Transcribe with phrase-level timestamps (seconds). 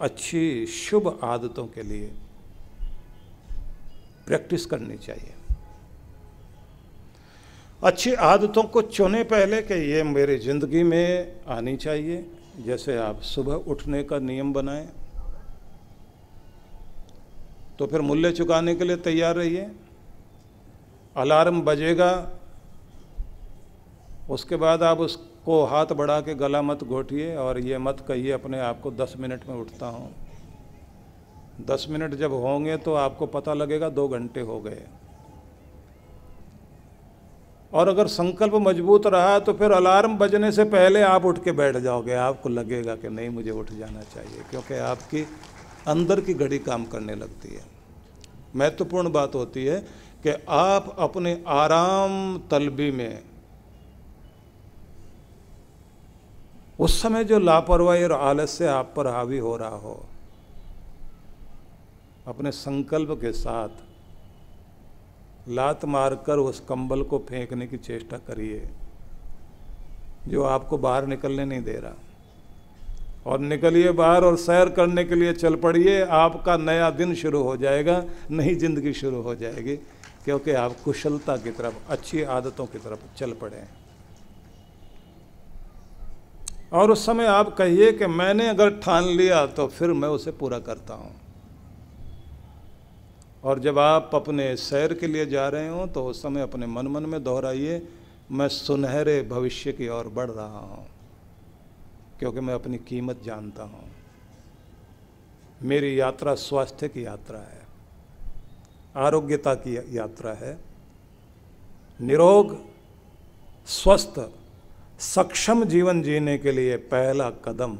[0.00, 2.10] अच्छी शुभ आदतों के लिए
[4.26, 5.34] प्रैक्टिस करनी चाहिए।
[7.82, 12.24] अच्छी आदतों को चुने पहले कि ये मेरी ज़िंदगी में आनी चाहिए,
[12.66, 14.88] जैसे आप सुबह उठने का नियम बनाएँ
[17.78, 19.70] तो फिर मूल्य चुकाने के लिए तैयार रहिए।
[21.16, 22.10] अलार्म बजेगा,
[24.30, 25.00] उसके बाद आप
[25.40, 29.14] उसको हाथ बढ़ा के गला मत घोटिए और ये मत कहिए, अपने आप को दस
[29.18, 30.10] मिनट में उठता हूँ।
[31.66, 34.82] दस मिनट जब होंगे तो आपको पता लगेगा दो घंटे हो गए।
[37.72, 41.76] और अगर संकल्प मज़बूत रहा तो फिर अलार्म बजने से पहले आप उठ के बैठ
[41.78, 45.26] जाओगे। आपको लगेगा कि नहीं, मुझे उठ जाना चाहिए, क्योंकि आपकी
[45.88, 47.64] अंदर की घड़ी काम करने लगती है।
[48.56, 49.80] महत्वपूर्ण बात होती है
[50.24, 53.29] कि आप अपने आराम तलबी में
[56.80, 60.06] उस समय जो लापरवाही और आलस्य आप पर हावी हो रहा हो,
[62.26, 63.68] अपने संकल्प के साथ
[65.48, 68.68] लात मारकर उस कंबल को फेंकने की चेष्टा करिए,
[70.28, 71.94] जो आपको बाहर निकलने नहीं दे रहा।
[73.26, 77.56] और निकलिए बाहर और सैर करने के लिए चल पड़िए, आपका नया दिन शुरू हो
[77.56, 79.76] जाएगा, नई ज़िंदगी शुरू हो जाएगी,
[80.24, 83.79] क्योंकि आप कुशलता की तरफ़, अच्छी आदतों की तरफ़ चल पड़े हैं।
[86.72, 90.58] और उस समय आप कहिए कि मैंने अगर ठान लिया तो फिर मैं उसे पूरा
[90.60, 91.14] करता हूँ।
[93.44, 96.86] और जब आप अपने सैर के लिए जा रहे हो तो उस समय अपने मन
[96.86, 97.82] मन में दोहराइए,
[98.30, 100.86] मैं सुनहरे भविष्य की ओर बढ़ रहा हूँ,
[102.18, 103.88] क्योंकि मैं अपनी कीमत जानता हूँ।
[105.60, 107.60] मेरी यात्रा स्वास्थ्य की यात्रा है,
[108.96, 110.58] आरोग्यता की यात्रा है,
[112.00, 112.56] निरोग,
[113.68, 114.18] स्वस्थ
[115.00, 117.76] सक्षम जीवन जीने के लिए पहला कदम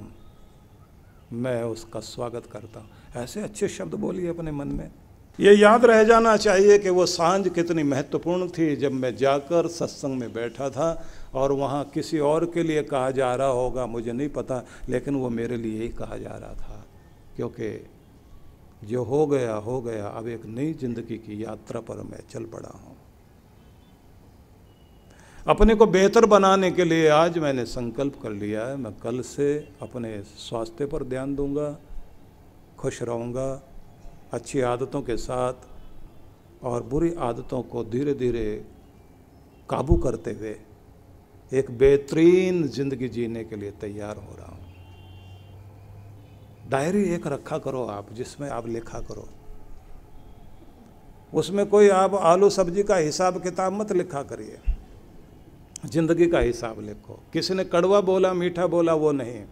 [1.33, 4.91] मैं उसका स्वागत करता हूँ। ऐसे अच्छे शब्द बोलिए अपने मन में।
[5.39, 10.19] ये याद रह जाना चाहिए कि वो साँझ कितनी महत्वपूर्ण थी जब मैं जाकर सत्संग
[10.19, 11.05] में बैठा था
[11.35, 15.29] और वहाँ किसी और के लिए कहा जा रहा होगा, मुझे नहीं पता, लेकिन वो
[15.31, 16.87] मेरे लिए ही कहा जा रहा था।
[17.37, 17.87] क्योंकि
[18.85, 22.79] जो हो गया हो गया, अब एक नई ज़िंदगी की यात्रा पर मैं चल पड़ा
[22.79, 22.97] हूँ।
[25.47, 29.47] अपने को बेहतर बनाने के लिए आज मैंने संकल्प कर लिया है। मैं कल से
[29.83, 31.77] अपने स्वास्थ्य पर ध्यान दूँगा,
[32.79, 33.63] खुश रहूँगा,
[34.33, 35.55] अच्छी आदतों के साथ
[36.63, 38.45] और बुरी आदतों को धीरे धीरे
[39.69, 40.57] काबू करते हुए
[41.53, 44.69] एक बेहतरीन ज़िंदगी जीने के लिए तैयार हो रहा हूँ।
[46.71, 49.29] डायरी एक रखा करो आप, जिसमें आप लिखा करो।
[51.33, 54.59] उसमें कोई आप आलू सब्ज़ी का हिसाब किताब मत लिखा करिए।
[55.87, 59.43] ज़िंदगी का हिसाब लिखो। किसी ने कड़वा बोला, मीठा बोला, वो नहीं।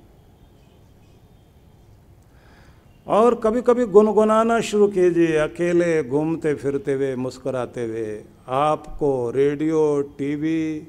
[3.06, 10.88] और कभी कभी गुनगुनाना शुरू कीजिए, अकेले घूमते फिरते हुए, मुस्कुराते हुए। आपको रेडियो, टीवी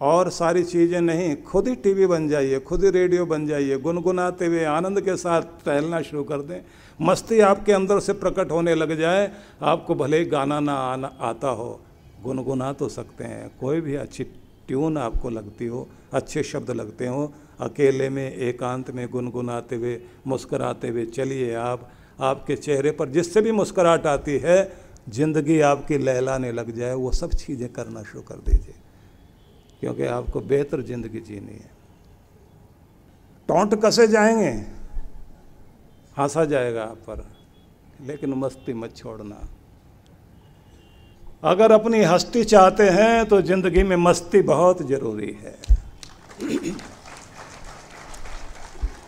[0.00, 4.46] और सारी चीज़ें नहीं, खुद ही टीवी बन जाइए, खुद ही रेडियो बन जाइए। गुनगुनाते
[4.46, 6.60] हुए, आनंद के साथ टहलना शुरू कर दें।
[7.00, 9.30] मस्ती आपके अंदर से प्रकट होने लग जाए,
[9.62, 11.80] आपको भले ही गाना ना आना, आता हो,
[12.22, 14.24] गुनगुना तो सकते हैं। कोई भी अच्छी
[14.70, 15.88] ट्यून आपको लगती हो?
[16.12, 22.56] अच्छे शब्द लगते हो। अकेले में एकांत में गुनगुनाते हुए, मुस्कराते हुए चलिए आप। आपके
[22.56, 24.72] चेहरे पर जिससे भी मुस्कराहट आती है,
[25.08, 28.74] ज़िंदगी आपकी लहलाने लग जाए, वो सब चीज़ें करना शुरू कर दीजिए।
[29.80, 31.70] क्योंकि आपको बेहतर ज़िंदगी जीनी है।
[33.48, 34.50] टोंट कसे जाएँगे?
[36.18, 37.26] हंसा जाएगा आप पर।
[38.00, 39.48] लेकिन मस्ती मत छोड़ना।
[41.42, 45.54] अगर अपनी हस्ती चाहते हैं तो ज़िंदगी में मस्ती बहुत ज़रूरी है।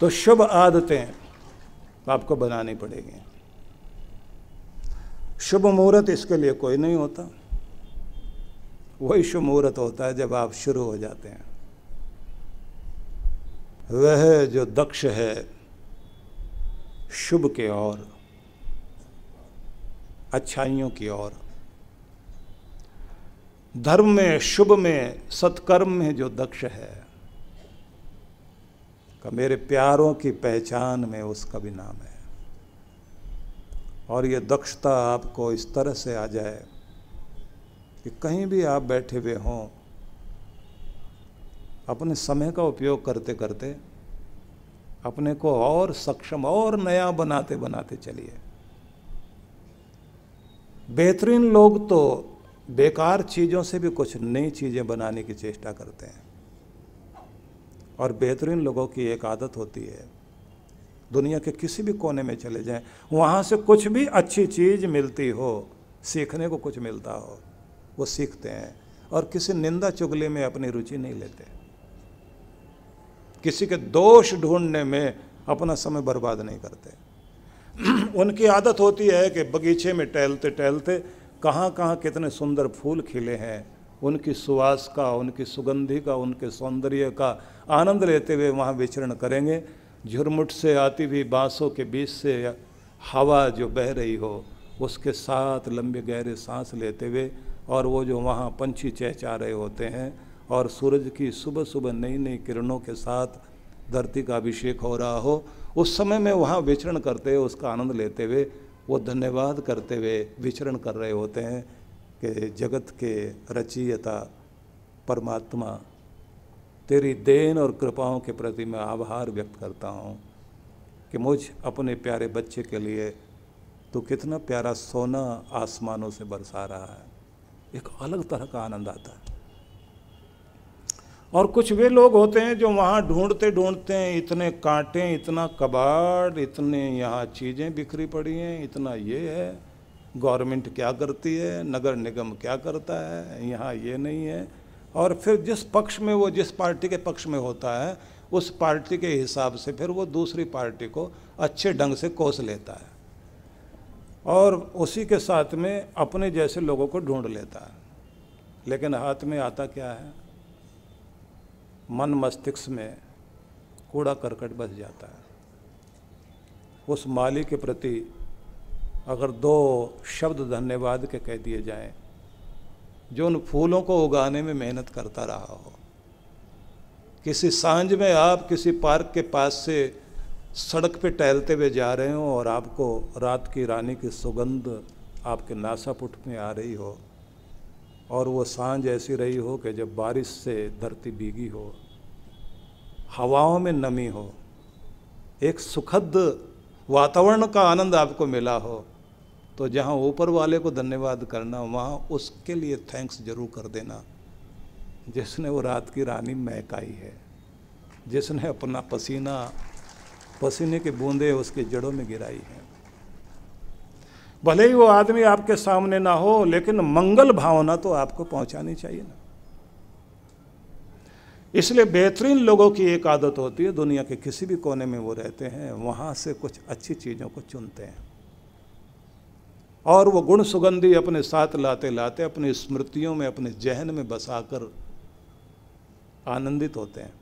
[0.01, 1.13] तो शुभ आदतें
[2.09, 3.21] आपको बनानी पड़ेगी।
[5.41, 7.29] शुभ मुहूर्त इसके लिए कोई नहीं होता।
[9.03, 11.45] वही शुभ मुहूर्त होता है जब आप शुरू हो जाते हैं।
[13.93, 15.35] वह जो दक्ष है,
[17.13, 18.07] शुभ के ओर
[20.35, 21.33] अच्छाइयों की ओर।
[23.75, 27.03] धर्म में, शुभ में, सत्कर्म में जो दक्ष है,
[29.25, 32.11] का मेरे प्यारों की पहचान में उसका भी नाम है।
[34.11, 36.65] और ये दक्षता आपको इस तरह से आ जाए
[38.05, 39.69] कि कहीं भी आप बैठे हुए हों,
[41.89, 43.75] अपने समय का उपयोग करते करते
[45.05, 48.35] अपने को और सक्षम, और नया बनाते बनाते चलिए।
[50.89, 52.29] बेहतरीन लोग तो
[52.71, 56.23] बेकार चीज़ों से भी कुछ नई चीज़ें बनाने की चेष्टा करते हैं।
[57.99, 60.05] और बेहतरीन लोगों की एक आदत होती है,
[61.13, 62.83] दुनिया के किसी भी कोने में चले जाएँ,
[63.13, 65.69] वहाँ से कुछ भी अच्छी चीज़ मिलती हो,
[66.05, 67.39] सीखने को कुछ मिलता हो,
[67.99, 68.75] वो सीखते हैं
[69.13, 71.45] और किसी निंदा चुगली में अपनी रुचि नहीं लेते।
[73.45, 75.17] किसी के दोष ढूँढने में
[75.49, 76.91] अपना समय बर्बाद नहीं करते।
[78.19, 83.35] उनकी आदत होती है कि बगीचे में टहलते टहलते कहाँ कहाँ कितने सुंदर फूल खिले
[83.37, 83.65] हैं,
[84.03, 87.39] उनकी सुवास का, उनकी सुगंधि का, उनके सौंदर्य का
[87.71, 89.63] आनंद लेते हुए वहाँ विचरण करेंगे।
[90.07, 92.35] झुरमुट से आती हुई बाँसों के बीच से
[93.03, 94.45] हवा जो बह रही हो,
[94.81, 97.31] उसके साथ लंबे गहरे सांस लेते हुए
[97.69, 100.13] और वो जो वहाँ पंछी चहचा रहे होते हैं
[100.51, 105.19] और सूरज की सुबह सुबह नई नई किरणों के साथ धरती का अभिषेक हो रहा
[105.19, 105.45] हो,
[105.77, 108.45] उस समय में वहाँ विचरण करते हुए उसका आनंद लेते हुए
[108.89, 111.63] वो धन्यवाद करते हुए विचरण कर रहे होते हैं
[112.21, 113.13] कि जगत के
[113.51, 114.19] रचयिता
[115.09, 115.71] परमात्मा,
[116.89, 120.19] तेरी देन और कृपाओं के प्रति मैं आभार व्यक्त करता हूँ
[121.13, 123.11] कि मुझ अपने प्यारे बच्चे के लिए
[123.93, 127.11] तो कितना प्यारा सोना आसमानों से बरसा रहा है।
[127.75, 129.32] एक अलग तरह का आनंद आता है।
[131.35, 136.39] और कुछ वे लोग होते हैं जो वहाँ ढूंढते ढूंढते हैं, इतने कांटे, इतना कबाड़,
[136.39, 139.59] इतने यहाँ चीज़ें बिखरी पड़ी हैं, इतना ये है,
[140.17, 144.49] गवर्नमेंट क्या करती है, नगर निगम क्या करता है, यहाँ ये नहीं है।
[144.95, 147.97] और फिर जिस पक्ष में वो, जिस पार्टी के पक्ष में होता है,
[148.33, 152.73] उस पार्टी के हिसाब से फिर वो दूसरी पार्टी को अच्छे ढंग से कोस लेता
[152.73, 152.93] है।
[154.27, 157.75] और उसी के साथ में अपने जैसे लोगों को ढूंढ लेता है।
[158.69, 160.22] लेकिन हाथ में आता क्या है?
[161.93, 162.97] मन मस्तिष्क में
[163.93, 165.21] कूड़ा करकट बस जाता है।
[166.89, 168.15] उस माली के प्रति
[169.09, 169.55] अगर दो
[170.11, 171.93] शब्द धन्यवाद के कह दिए जाएँ,
[173.13, 175.73] जो उन फूलों को उगाने में मेहनत करता रहा हो।
[177.25, 180.03] किसी साँझ में आप किसी पार्क के पास से
[180.55, 182.87] सड़क पे टहलते हुए जा रहे हो और आपको
[183.17, 184.69] रात की रानी की सुगंध
[185.27, 186.97] आपके नासापुट में आ रही हो,
[188.11, 191.75] और वो साँझ ऐसी रही हो कि जब बारिश से धरती भीगी हो
[193.13, 194.33] हवाओं में नमी हो,
[195.43, 196.17] एक सुखद
[196.89, 198.85] वातावरण का आनंद आपको मिला हो
[199.59, 204.03] तो जहाँ ऊपर वाले को धन्यवाद करना, वहाँ उसके लिए थैंक्स ज़रूर कर देना,
[205.09, 207.13] जिसने वो रात की रानी महकाई है,
[208.09, 209.53] जिसने अपना पसीना,
[210.43, 212.61] पसीने के बूंदे उसके जड़ों में गिराई है।
[214.43, 219.03] भले ही वो आदमी आपके सामने ना हो, लेकिन मंगल भावना तो आपको पहुंचानी चाहिए
[219.03, 219.17] ना।
[221.55, 225.13] इसलिए बेहतरीन लोगों की एक आदत होती है, दुनिया के किसी भी कोने में वो
[225.13, 227.97] रहते हैं, वहाँ से कुछ अच्छी चीज़ों को चुनते हैं।
[229.87, 234.73] और वो गुण सुगंधी अपने साथ लाते लाते, अपनी स्मृतियों में, अपने जहन में बसाकर
[236.29, 237.22] आनंदित होते हैं।